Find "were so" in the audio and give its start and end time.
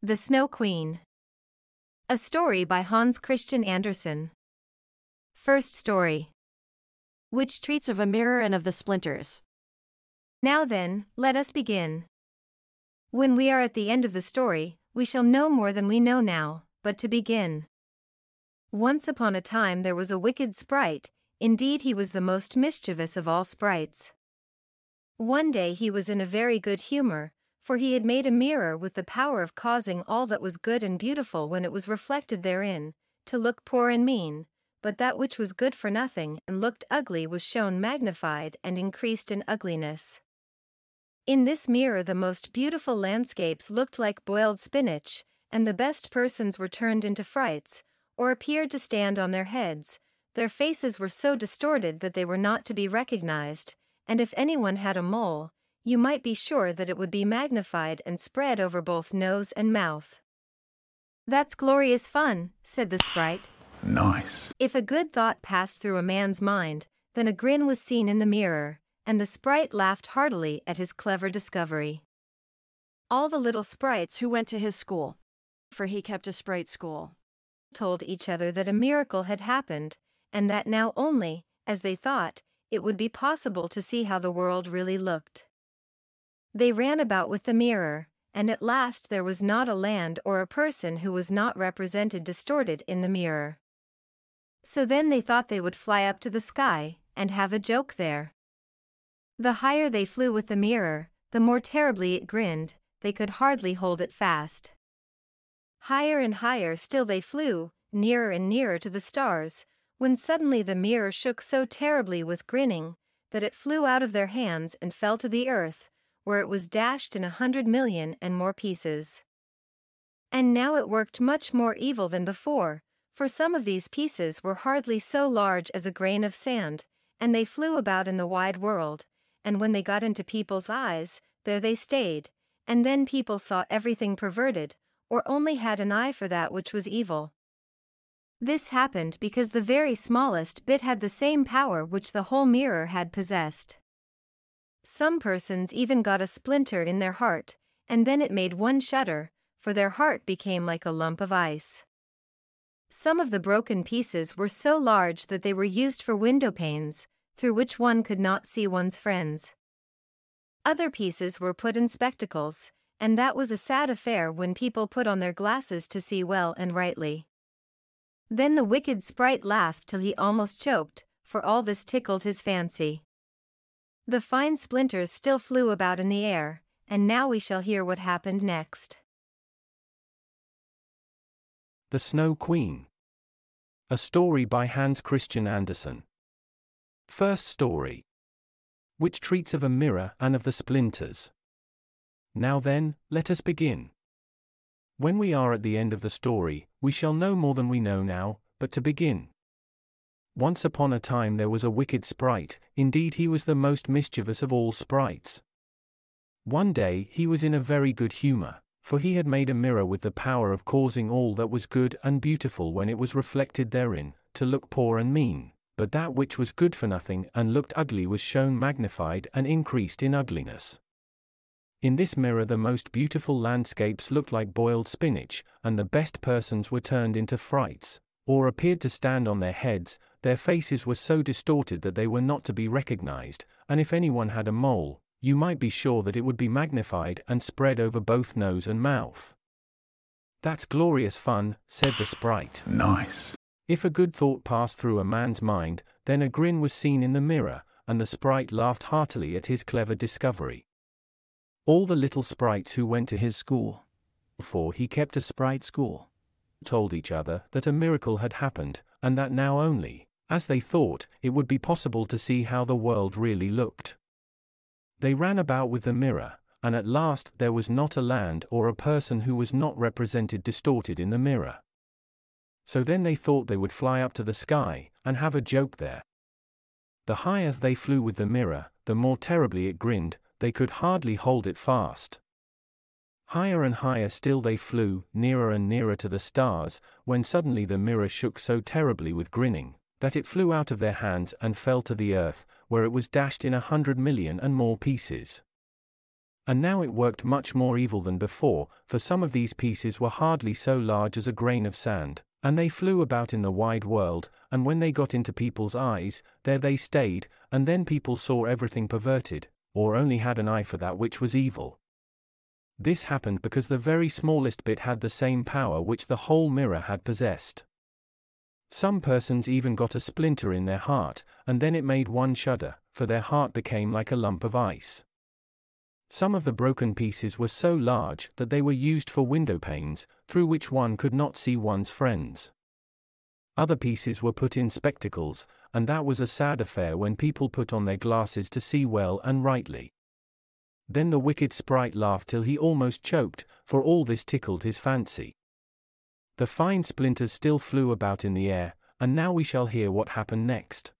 50.98-51.34, 154.36-154.76, 230.86-231.22, 327.38-327.74